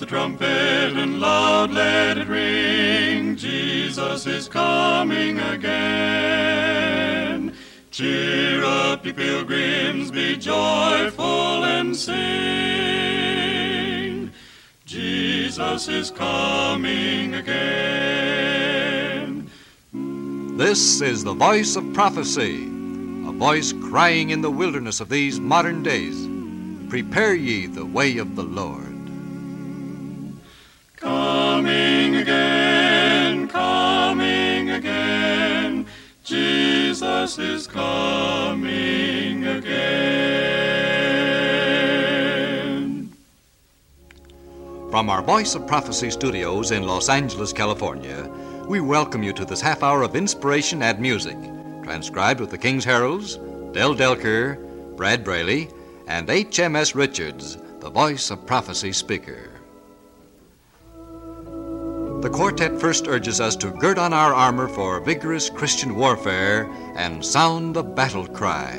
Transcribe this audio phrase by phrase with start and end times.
[0.00, 3.36] the trumpet and loud let it ring.
[3.36, 6.90] Jesus is coming again.
[7.90, 12.20] Cheer up, ye pilgrims, be joyful and sing.
[14.86, 17.60] Jesus is coming again.
[19.92, 25.82] This is the voice of prophecy, a voice crying in the wilderness of these modern
[25.82, 26.26] days
[26.88, 28.89] Prepare ye the way of the Lord.
[37.20, 39.92] Jesus is coming again.
[44.90, 48.26] From our Voice of Prophecy studios in Los Angeles, California,
[48.66, 51.36] we welcome you to this half hour of inspiration and music,
[51.82, 53.36] transcribed with the King's Heralds,
[53.72, 54.56] Del Delker,
[54.96, 55.68] Brad Braley,
[56.06, 56.94] and H.M.S.
[56.94, 59.49] Richards, the voice of prophecy speaker.
[62.20, 67.24] The quartet first urges us to gird on our armor for vigorous Christian warfare and
[67.24, 68.78] sound the battle cry.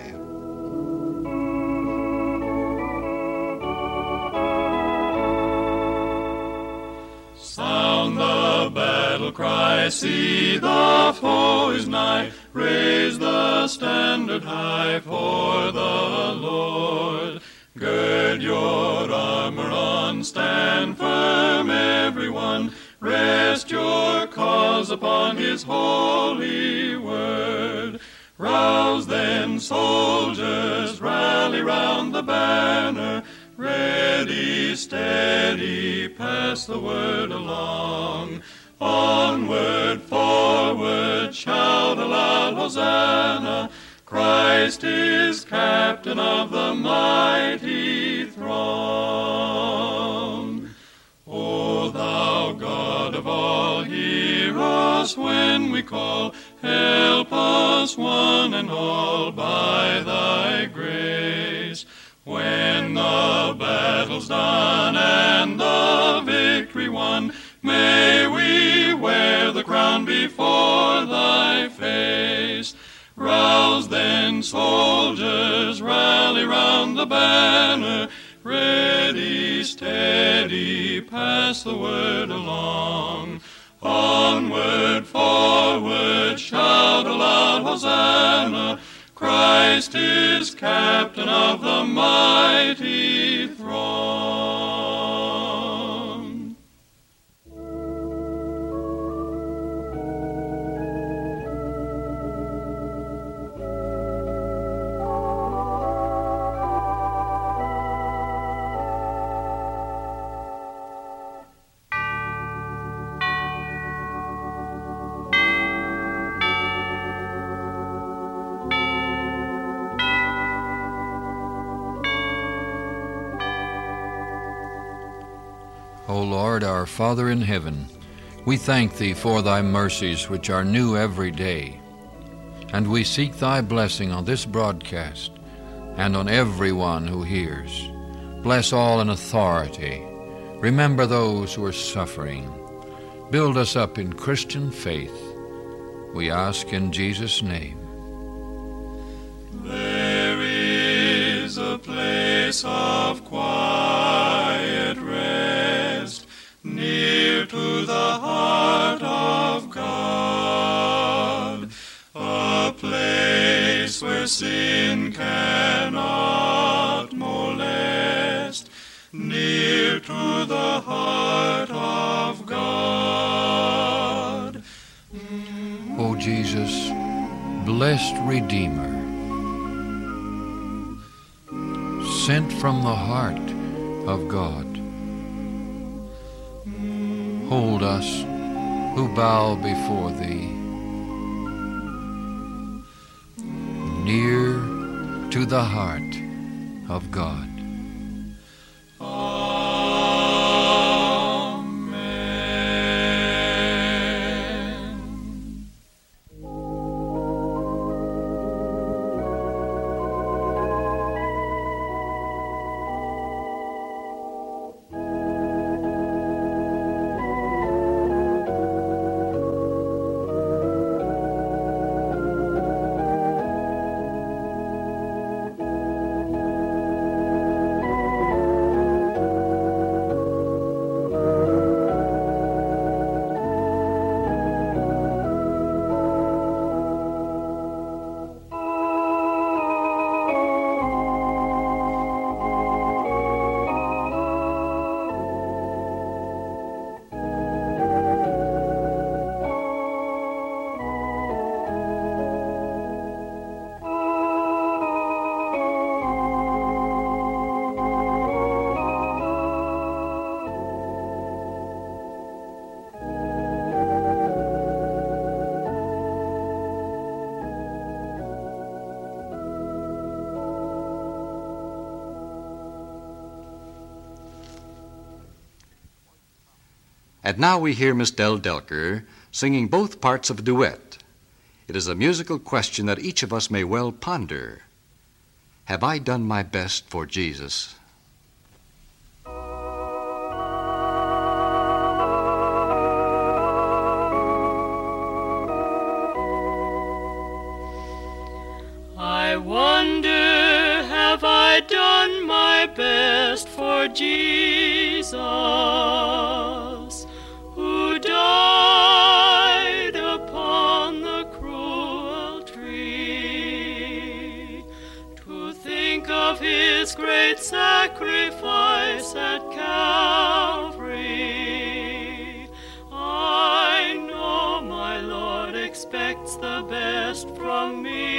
[7.36, 12.32] Sound the battle cry, see the foe is nigh.
[12.54, 17.42] Raise the standard high for the Lord.
[17.76, 22.72] Gird your armor on, stand firm, everyone.
[23.02, 28.00] Rest your cause upon his holy word.
[28.38, 33.24] Rouse then, soldiers, rally round the banner.
[33.58, 38.44] Ready, steady, pass the word along.
[38.80, 43.72] Onward, forward, shout aloud, Hosanna!
[44.06, 50.01] Christ is captain of the mighty throng.
[53.22, 56.34] Of all, hear us when we call.
[56.64, 61.86] Help us one and all by thy grace.
[62.24, 67.32] When the battle's done and the victory won,
[67.62, 72.74] May we wear the crown before thy face.
[73.16, 78.10] Rouse then, soldiers, rally round the banner.
[78.44, 83.42] Ready, steady, pass the word along.
[83.82, 88.80] Onward, forward, shout aloud, Hosanna.
[89.16, 92.81] Christ is captain of the mighty
[126.52, 127.88] Our Father in heaven,
[128.46, 131.80] we thank Thee for Thy mercies which are new every day.
[132.74, 135.32] And we seek Thy blessing on this broadcast
[135.96, 137.90] and on every one who hears.
[138.44, 140.06] Bless all in authority.
[140.60, 142.52] Remember those who are suffering.
[143.30, 145.18] Build us up in Christian faith.
[146.14, 147.80] We ask in Jesus' name.
[149.64, 154.21] There is a place of quiet
[157.92, 161.70] the heart of God,
[162.16, 168.70] a place where sin cannot molest,
[169.12, 174.64] near to the heart of God.
[175.98, 176.72] O Jesus,
[177.66, 178.92] blessed Redeemer,
[182.26, 183.48] sent from the heart
[184.08, 184.71] of God,
[187.52, 188.10] hold us
[188.96, 190.48] who bow before Thee
[194.06, 194.54] near
[195.32, 196.16] to the heart
[196.88, 197.51] of God.
[277.24, 280.98] And now we hear Miss Del Delker singing both parts of a duet.
[281.68, 284.64] It is a musical question that each of us may well ponder.
[285.66, 287.76] Have I done my best for Jesus?
[298.98, 305.14] I wonder, have I done my best for Jesus,
[316.82, 320.90] his great sacrifice at Calvary,
[322.92, 328.11] I know my Lord expects the best from me.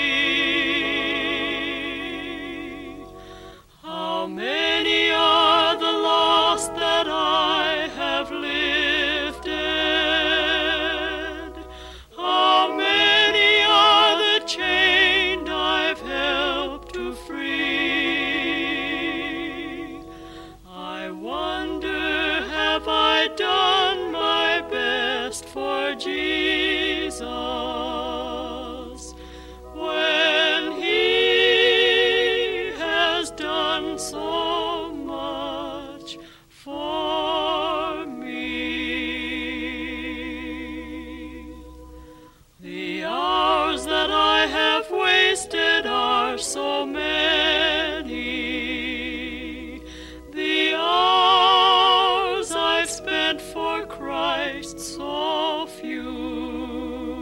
[53.92, 57.12] Christ so few.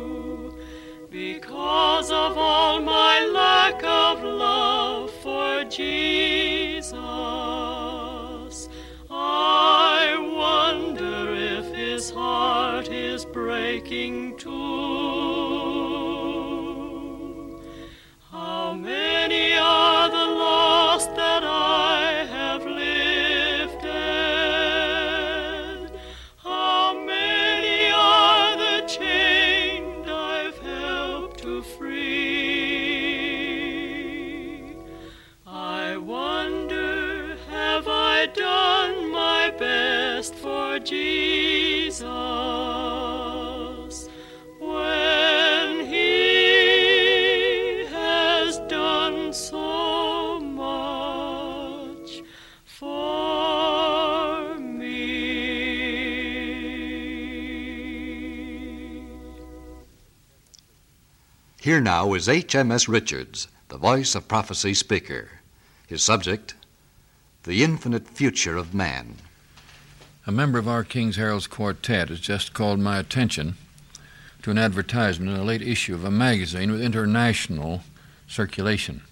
[1.11, 6.95] Because of all my lack of love for Jesus,
[9.11, 14.30] I wonder if his heart is breaking
[61.61, 62.89] Here now is H.M.S.
[62.89, 65.29] Richards, the voice of prophecy speaker.
[65.87, 66.55] His subject,
[67.43, 69.17] The Infinite Future of Man.
[70.27, 73.59] A member of our King's Herald's quartet has just called my attention
[74.41, 77.83] to an advertisement in a late issue of a magazine with international
[78.27, 79.03] circulation,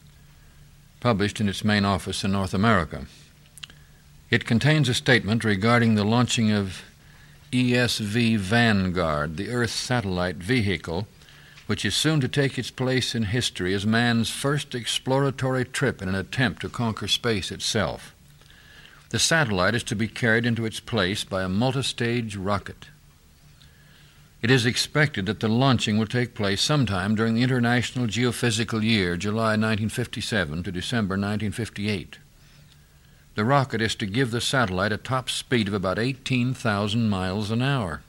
[1.00, 3.04] published in its main office in North America.
[4.30, 6.80] It contains a statement regarding the launching of
[7.52, 11.06] ESV Vanguard, the Earth satellite vehicle,
[11.68, 16.08] which is soon to take its place in history as man's first exploratory trip in
[16.08, 18.14] an attempt to conquer space itself.
[19.10, 22.86] The satellite is to be carried into its place by a multi-stage rocket.
[24.40, 29.18] It is expected that the launching will take place sometime during the International Geophysical Year,
[29.18, 32.18] July 1957 to December 1958.
[33.34, 37.60] The rocket is to give the satellite a top speed of about 18,000 miles an
[37.60, 38.00] hour,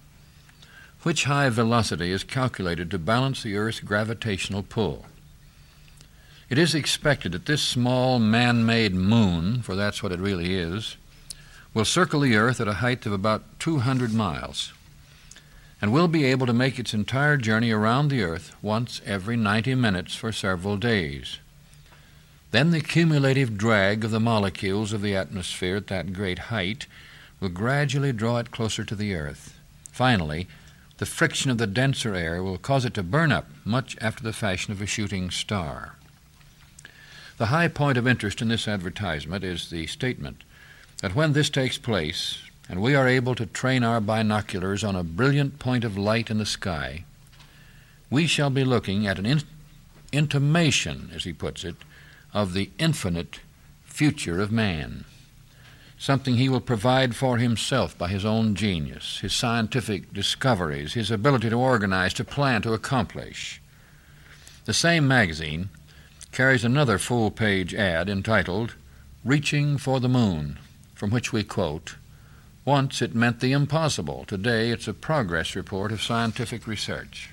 [1.04, 5.06] which high velocity is calculated to balance the Earth's gravitational pull.
[6.50, 10.98] It is expected that this small man made moon, for that's what it really is,
[11.74, 14.74] will circle the Earth at a height of about 200 miles
[15.82, 19.76] and will be able to make its entire journey around the Earth once every 90
[19.76, 21.38] minutes for several days.
[22.52, 26.88] Then the cumulative drag of the molecules of the atmosphere at that great height
[27.40, 29.56] will gradually draw it closer to the Earth.
[29.92, 30.48] Finally,
[31.00, 34.34] the friction of the denser air will cause it to burn up much after the
[34.34, 35.96] fashion of a shooting star.
[37.38, 40.44] The high point of interest in this advertisement is the statement
[41.02, 45.04] that when this takes place, and we are able to train our binoculars on a
[45.04, 47.06] brilliant point of light in the sky,
[48.10, 49.44] we shall be looking at an in-
[50.12, 51.78] intimation, as he puts it,
[52.34, 53.40] of the infinite
[53.86, 55.06] future of man,
[56.00, 61.50] something he will provide for himself by his own genius, his scientific discoveries, his ability
[61.50, 63.62] to organize, to plan, to accomplish.
[64.64, 65.70] The same magazine
[66.32, 68.76] carries another full page ad entitled
[69.26, 70.58] Reaching for the Moon,
[70.96, 71.96] from which we quote
[72.64, 74.24] Once it meant the impossible.
[74.26, 77.32] Today it's a progress report of scientific research.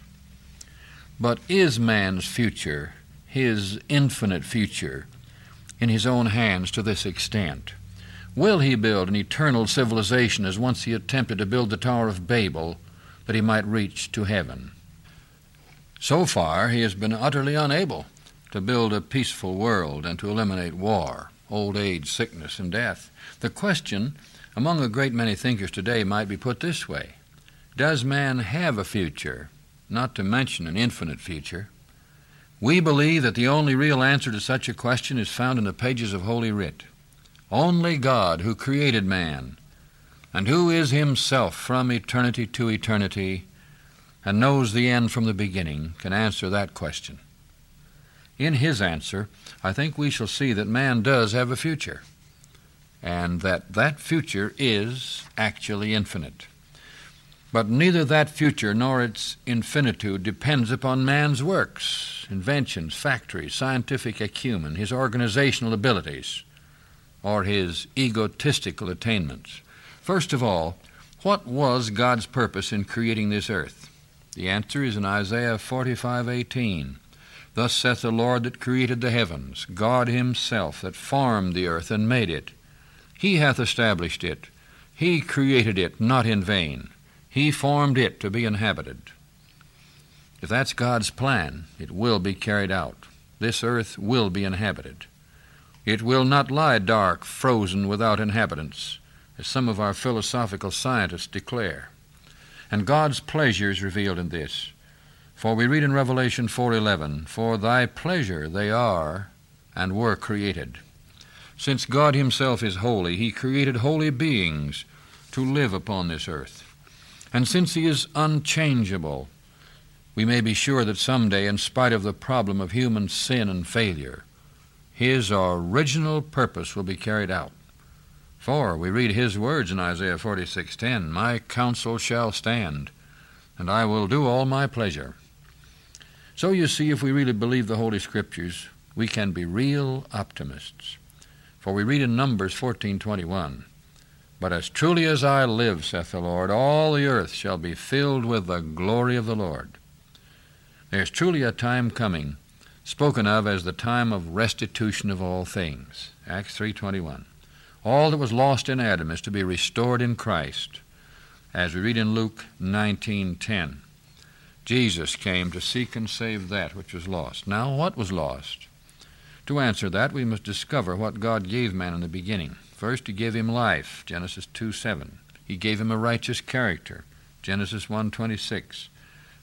[1.21, 2.95] But is man's future,
[3.27, 5.07] his infinite future,
[5.79, 7.75] in his own hands to this extent?
[8.37, 12.27] Will he build an eternal civilization as once he attempted to build the Tower of
[12.27, 12.77] Babel
[13.25, 14.73] that he might reach to heaven?
[15.99, 18.05] So far, he has been utterly unable
[18.51, 23.11] to build a peaceful world and to eliminate war, old age, sickness, and death.
[23.41, 24.19] The question
[24.55, 27.15] among a great many thinkers today might be put this way
[27.75, 29.49] Does man have a future,
[29.89, 31.71] not to mention an infinite future?
[32.61, 35.73] We believe that the only real answer to such a question is found in the
[35.73, 36.85] pages of Holy Writ.
[37.51, 39.59] Only God, who created man,
[40.33, 43.47] and who is himself from eternity to eternity,
[44.25, 47.21] and knows the end from the beginning, can answer that question.
[48.39, 49.29] In his answer,
[49.63, 52.03] I think we shall see that man does have a future,
[53.03, 56.49] and that that future is actually infinite.
[57.53, 64.75] But neither that future nor its infinitude depends upon man's works, inventions, factories, scientific acumen,
[64.75, 66.43] his organizational abilities,
[67.27, 69.61] or his egotistical attainments.
[70.01, 70.77] First of all,
[71.23, 73.91] what was God's purpose in creating this earth?
[74.37, 77.01] The answer is in Isaiah 45:18.
[77.55, 82.09] Thus saith the Lord that created the heavens, God himself that formed the earth and
[82.09, 82.53] made it.
[83.19, 84.47] He hath established it.
[84.95, 86.91] He created it not in vain.
[87.29, 89.11] He formed it to be inhabited.
[90.41, 93.07] If that's God's plan, it will be carried out.
[93.41, 95.07] This earth will be inhabited.
[95.87, 98.99] It will not lie dark, frozen, without inhabitants,
[99.39, 101.91] as some of our philosophical scientists declare.
[102.73, 104.73] And God's pleasure is revealed in this.
[105.37, 109.29] For we read in Revelation 4:11, "For thy pleasure they are
[109.77, 110.79] and were created."
[111.57, 114.85] Since God himself is holy, he created holy beings
[115.31, 116.65] to live upon this earth.
[117.33, 119.29] And since he is unchangeable,
[120.17, 123.67] we may be sure that someday, in spite of the problem of human sin and
[123.67, 124.25] failure,
[124.97, 127.53] his original purpose will be carried out.
[128.39, 132.91] For we read his words in Isaiah 46:10, "My counsel shall stand,
[133.59, 135.17] and I will do all my pleasure."
[136.35, 140.97] So you see, if we really believe the Holy Scriptures, we can be real optimists.
[141.61, 143.67] For we read in Numbers 14:21,
[144.41, 148.25] "But as truly as I live, saith the Lord, all the earth shall be filled
[148.25, 149.77] with the glory of the Lord."
[150.89, 152.39] There's truly a time coming,
[152.87, 156.11] spoken of as the time of restitution of all things.
[156.25, 157.25] Acts 3:21.
[157.85, 160.79] All that was lost in Adam is to be restored in Christ.
[161.53, 163.81] As we read in Luke 19:10,
[164.65, 167.49] Jesus came to seek and save that which was lost.
[167.49, 168.69] Now, what was lost?
[169.47, 172.55] To answer that, we must discover what God gave man in the beginning.
[172.77, 175.19] First, he gave him life, Genesis 2:7.
[175.45, 177.05] He gave him a righteous character,
[177.43, 178.91] Genesis 1:26,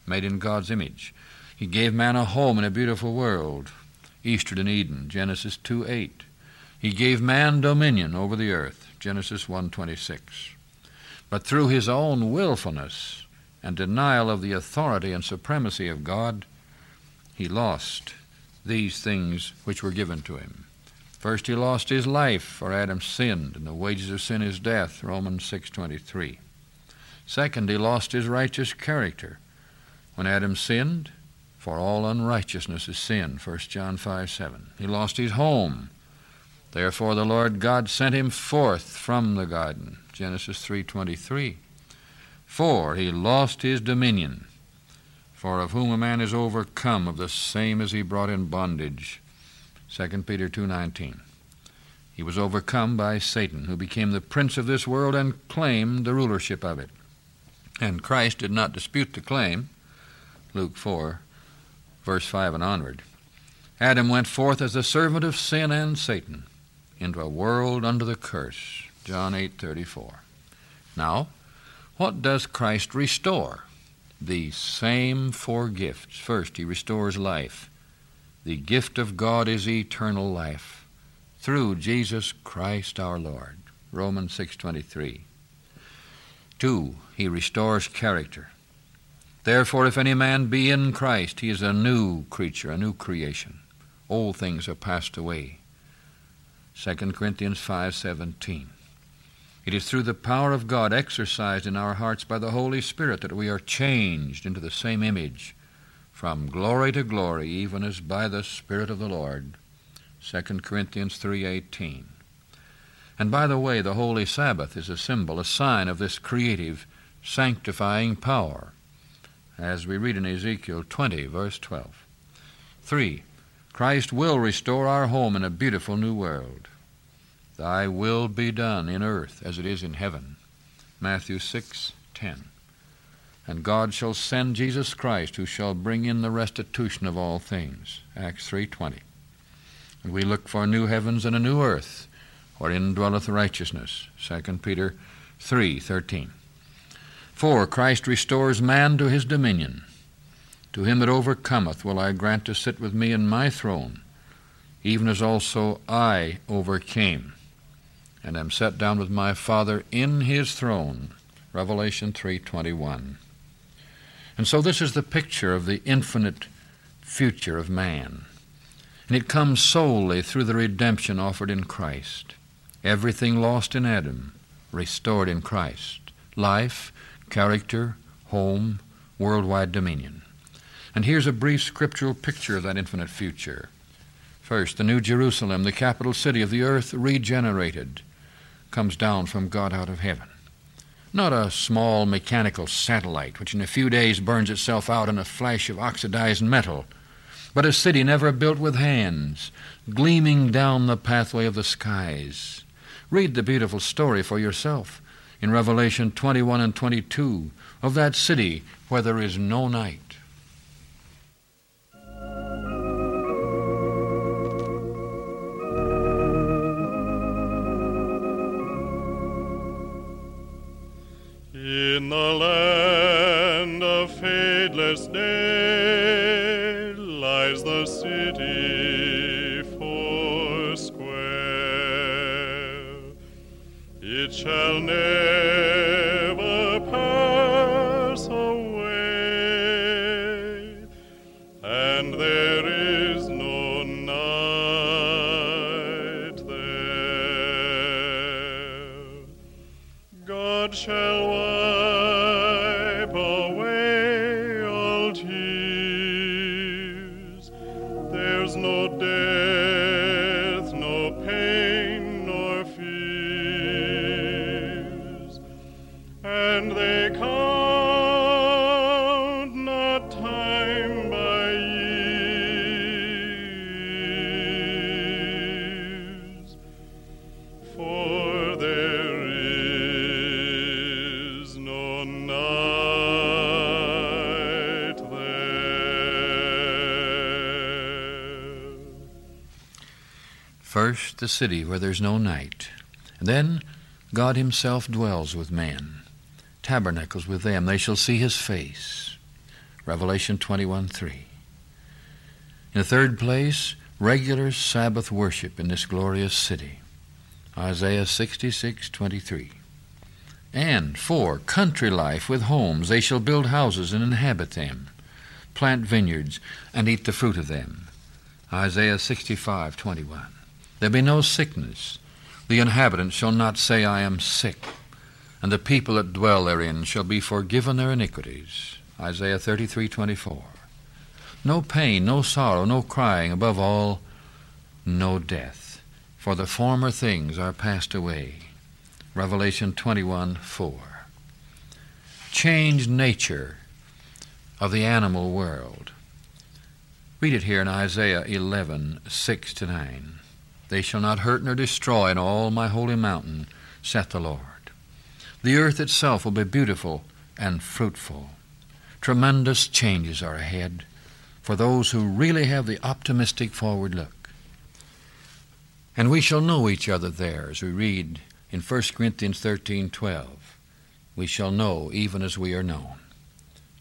[0.08, 1.14] made in God's image.
[1.64, 3.72] He gave man a home in a beautiful world,
[4.22, 6.24] Eastern Eden, Genesis 2:8.
[6.78, 10.56] He gave man dominion over the earth, Genesis 1:26.
[11.30, 13.24] But through his own willfulness
[13.64, 16.46] and denial of the authority and supremacy of God,
[17.34, 18.14] he lost
[18.66, 20.66] these things which were given to him.
[21.18, 25.02] First he lost his life, for Adam sinned, and the wages of sin is death,
[25.02, 26.40] Romans 6:23.
[27.26, 29.40] Second, he lost his righteous character.
[30.16, 31.10] When Adam sinned,
[31.64, 34.72] for all unrighteousness is sin, 1 John 5:7.
[34.78, 35.92] He lost his home.
[36.72, 41.60] Therefore the Lord God sent him forth from the garden, Genesis 3:23.
[42.46, 44.48] For he lost his dominion.
[45.34, 49.22] For of whom a man is overcome, of the same is he brought in bondage.
[49.88, 51.22] 2 Peter 2:19.
[52.12, 56.14] He was overcome by Satan, who became the prince of this world and claimed the
[56.14, 56.90] rulership of it.
[57.80, 59.70] And Christ did not dispute the claim.
[60.54, 61.22] Luke 4,
[62.04, 63.02] verse 5 and onward.
[63.80, 66.44] Adam went forth as the servant of sin and Satan
[67.00, 68.84] into a world under the curse.
[69.04, 70.22] John 8:34.
[70.96, 71.28] Now,
[71.98, 73.66] what does Christ restore?
[74.22, 76.18] The same four gifts.
[76.18, 77.70] First, he restores life.
[78.46, 80.86] The gift of God is eternal life
[81.40, 83.58] through Jesus Christ our Lord.
[83.92, 85.26] Romans 6:23.
[86.58, 86.96] 2.
[87.18, 88.53] He restores character.
[89.44, 93.60] Therefore if any man be in Christ, he is a new creature, a new creation.
[94.10, 95.60] Old things are passed away.
[96.76, 98.70] 2 Corinthians 5:17.
[99.66, 103.22] It is through the power of God exercised in our hearts by the Holy Spirit
[103.22, 105.56] that we are changed into the same image
[106.12, 109.58] from glory to glory even as by the Spirit of the Lord.
[110.22, 112.06] 2 Corinthians 3:18.
[113.20, 116.88] And by the way, the Holy Sabbath is a symbol, a sign of this creative,
[117.22, 118.74] sanctifying power,
[119.58, 122.06] as we read in Ezekiel 20, verse 12.
[122.84, 123.24] 3.
[123.72, 126.68] Christ will restore our home in a beautiful new world.
[127.58, 130.36] Thy will be done in earth as it is in heaven.
[131.00, 132.46] Matthew 6, 10.
[133.46, 138.02] And God shall send Jesus Christ, who shall bring in the restitution of all things.
[138.16, 139.00] Acts 3.20.
[140.04, 142.08] And we look for new heavens and a new earth,
[142.58, 144.08] wherein dwelleth righteousness.
[144.22, 144.96] 2 Peter
[145.40, 146.30] 3.13.
[147.34, 147.68] 4.
[147.68, 149.84] Christ restores man to his dominion.
[150.74, 154.02] To him that overcometh will I grant to sit with me in my throne,
[154.84, 157.34] even as also I overcame,
[158.24, 161.14] and am set down with my Father in his throne.
[161.52, 163.18] Revelation 3:21.
[164.38, 166.48] And so this is the picture of the infinite
[167.02, 168.26] future of man.
[169.08, 172.36] And it comes solely through the redemption offered in Christ.
[172.84, 174.34] Everything lost in Adam,
[174.72, 176.12] restored in Christ.
[176.36, 176.93] Life,
[177.34, 177.98] character,
[178.28, 178.80] home,
[179.18, 180.22] worldwide dominion.
[180.94, 183.70] And here's a brief scriptural picture of that infinite future.
[184.40, 188.02] First, the New Jerusalem, the capital city of the earth, regenerated,
[188.70, 190.28] comes down from God out of heaven.
[191.12, 195.26] Not a small mechanical satellite which in a few days burns itself out in a
[195.26, 196.86] flash of oxidized metal,
[197.56, 199.52] but a city never built with hands,
[199.90, 202.64] gleaming down the pathway of the skies.
[203.10, 205.02] Read the beautiful story for yourself
[205.44, 207.52] in Revelation 21 and 22
[207.82, 210.00] of that city where there is no night.
[221.54, 222.73] In the land
[234.24, 236.03] It shall never
[290.74, 292.70] First, the city where there's no night.
[293.22, 293.62] Then,
[294.12, 296.02] God Himself dwells with men,
[296.64, 297.68] tabernacles with them.
[297.68, 299.16] They shall see His face.
[299.86, 301.12] Revelation 21 3.
[301.12, 301.26] In
[302.74, 306.80] the third place, regular Sabbath worship in this glorious city.
[307.56, 309.52] Isaiah 66 23.
[310.54, 312.90] And four, country life with homes.
[312.90, 314.90] They shall build houses and inhabit them,
[315.54, 316.40] plant vineyards
[316.74, 317.90] and eat the fruit of them.
[318.52, 320.34] Isaiah 65 21.
[320.84, 321.98] There be no sickness.
[322.50, 324.66] The inhabitants shall not say, I am sick.
[325.42, 328.76] And the people that dwell therein shall be forgiven their iniquities.
[329.00, 330.44] Isaiah 33 24.
[331.46, 334.02] No pain, no sorrow, no crying, above all,
[334.86, 335.82] no death.
[336.18, 338.40] For the former things are passed away.
[339.16, 340.74] Revelation 21 4.
[342.34, 343.56] Changed nature
[344.60, 345.94] of the animal world.
[347.22, 350.20] Read it here in Isaiah 11 6 to 9.
[350.70, 353.48] They shall not hurt nor destroy in all my holy mountain,
[353.82, 354.40] saith the Lord.
[355.44, 357.04] The earth itself will be beautiful
[357.38, 358.30] and fruitful.
[359.02, 360.86] Tremendous changes are ahead
[361.42, 364.30] for those who really have the optimistic forward look.
[365.98, 370.58] And we shall know each other there, as we read in 1 Corinthians 13 12.
[371.16, 372.96] We shall know even as we are known.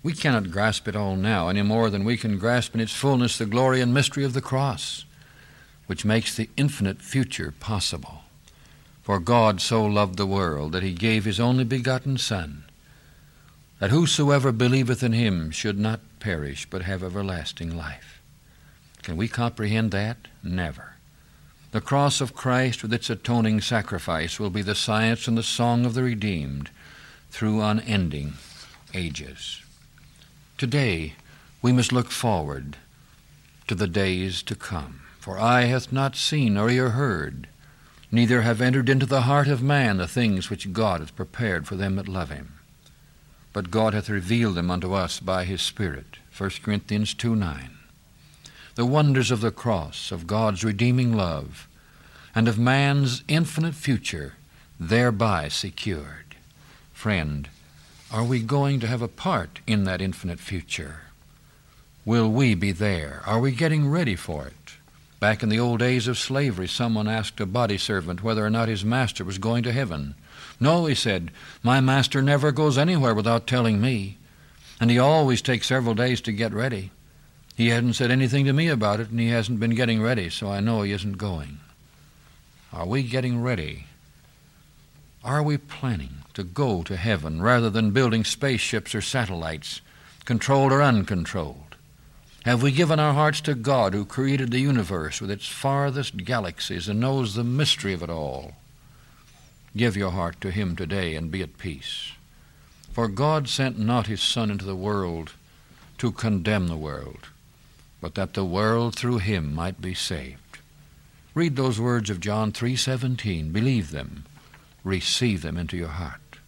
[0.03, 3.39] We cannot grasp it all now any more than we can grasp in its fullness
[3.39, 5.05] the glory and mystery of the cross,
[5.87, 8.23] which makes the infinite future possible.
[9.03, 12.65] For God so loved the world that he gave his only begotten Son,
[13.81, 18.23] that whosoever believeth in him should not perish, but have everlasting life.
[19.03, 20.29] Can we comprehend that?
[20.43, 20.95] Never.
[21.73, 25.85] The cross of Christ with its atoning sacrifice will be the science and the song
[25.85, 26.71] of the redeemed
[27.31, 28.35] through unending
[28.95, 29.63] ages.
[30.59, 31.15] Today
[31.63, 32.77] we must look forward
[33.67, 35.01] to the days to come.
[35.23, 37.47] For eye hath not seen nor ear heard
[38.11, 41.77] neither have entered into the heart of man the things which God hath prepared for
[41.77, 42.55] them that love him.
[43.53, 46.17] But God hath revealed them unto us by his Spirit.
[46.37, 47.71] 1 Corinthians 2 9.
[48.75, 51.69] The wonders of the cross, of God's redeeming love,
[52.35, 54.35] and of man's infinite future,
[54.81, 56.35] thereby secured.
[56.93, 57.49] Friend,
[58.11, 61.03] are we going to have a part in that infinite future?
[62.05, 63.23] Will we be there?
[63.25, 64.82] Are we getting ready for it?
[65.23, 68.67] Back in the old days of slavery, someone asked a body servant whether or not
[68.67, 70.17] his master was going to heaven.
[70.59, 71.31] No, he said,
[71.63, 74.19] my master never goes anywhere without telling me,
[74.81, 76.91] and he always takes several days to get ready.
[77.55, 80.51] He hasn't said anything to me about it, and he hasn't been getting ready, so
[80.51, 81.61] I know he isn't going.
[82.73, 83.87] Are we getting ready?
[85.23, 89.83] Are we planning to go to heaven rather than building spaceships or satellites,
[90.25, 91.72] controlled or uncontrolled?
[92.45, 96.89] Have we given our hearts to God who created the universe with its farthest galaxies
[96.89, 98.55] and knows the mystery of it all?
[99.77, 102.13] Give your heart to Him today and be at peace.
[102.93, 105.35] For God sent not His Son into the world
[105.99, 107.29] to condemn the world,
[108.01, 110.59] but that the world through Him might be saved.
[111.35, 114.25] Read those words of John 3:17, believe them,
[114.83, 116.39] receive them into your heart.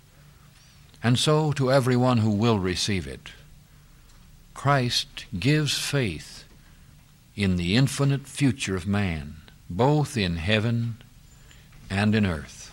[1.05, 3.31] And so to everyone who will receive it,
[4.65, 6.45] Christ gives faith
[7.37, 11.03] in the infinite future of man, both in heaven
[11.91, 12.64] and in earth.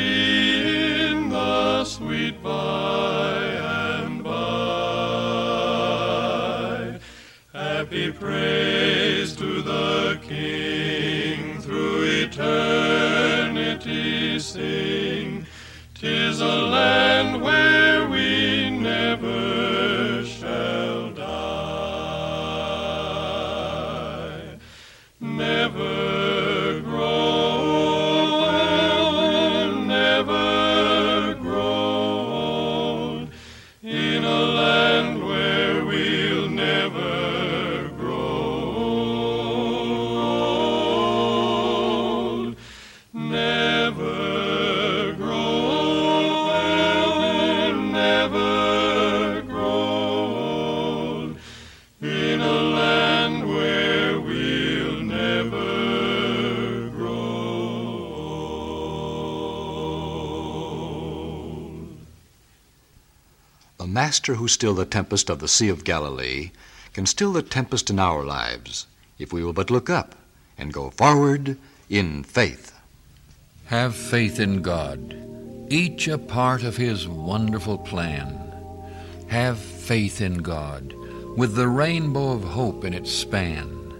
[0.00, 4.30] In the sweet by and by.
[7.52, 13.80] Happy praise to the King through eternity
[14.38, 15.46] sing.
[15.94, 17.89] Tis a land where
[63.92, 66.52] Master who stilled the tempest of the Sea of Galilee
[66.92, 68.86] can still the tempest in our lives
[69.18, 70.14] if we will but look up
[70.56, 71.56] and go forward
[71.88, 72.72] in faith.
[73.66, 75.16] Have faith in God,
[75.68, 78.38] each a part of His wonderful plan.
[79.26, 80.92] Have faith in God,
[81.36, 83.92] with the rainbow of hope in its span.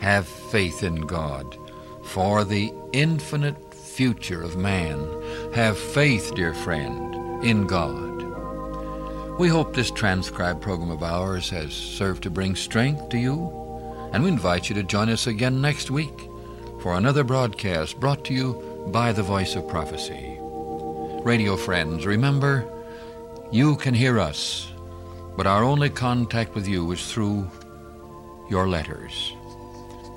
[0.00, 1.56] Have faith in God,
[2.04, 5.04] for the infinite future of man.
[5.52, 8.11] Have faith, dear friend, in God.
[9.42, 13.50] We hope this transcribed program of ours has served to bring strength to you,
[14.12, 16.28] and we invite you to join us again next week
[16.80, 20.38] for another broadcast brought to you by the Voice of Prophecy.
[21.24, 22.64] Radio friends, remember,
[23.50, 24.70] you can hear us,
[25.36, 27.50] but our only contact with you is through
[28.48, 29.32] your letters.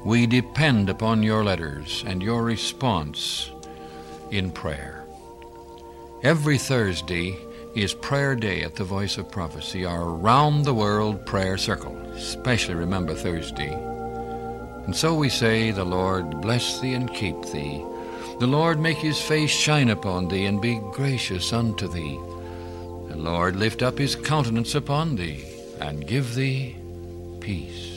[0.05, 3.49] We depend upon your letters and your response
[4.29, 5.03] in prayer.
[6.21, 7.35] Every Thursday
[7.75, 11.95] is prayer day at the Voice of Prophecy, our round the world prayer circle.
[12.13, 13.73] Especially remember Thursday.
[14.85, 17.83] And so we say, The Lord bless thee and keep thee.
[18.39, 22.17] The Lord make his face shine upon thee and be gracious unto thee.
[23.09, 25.43] The Lord lift up his countenance upon thee
[25.81, 26.77] and give thee
[27.41, 27.94] peace.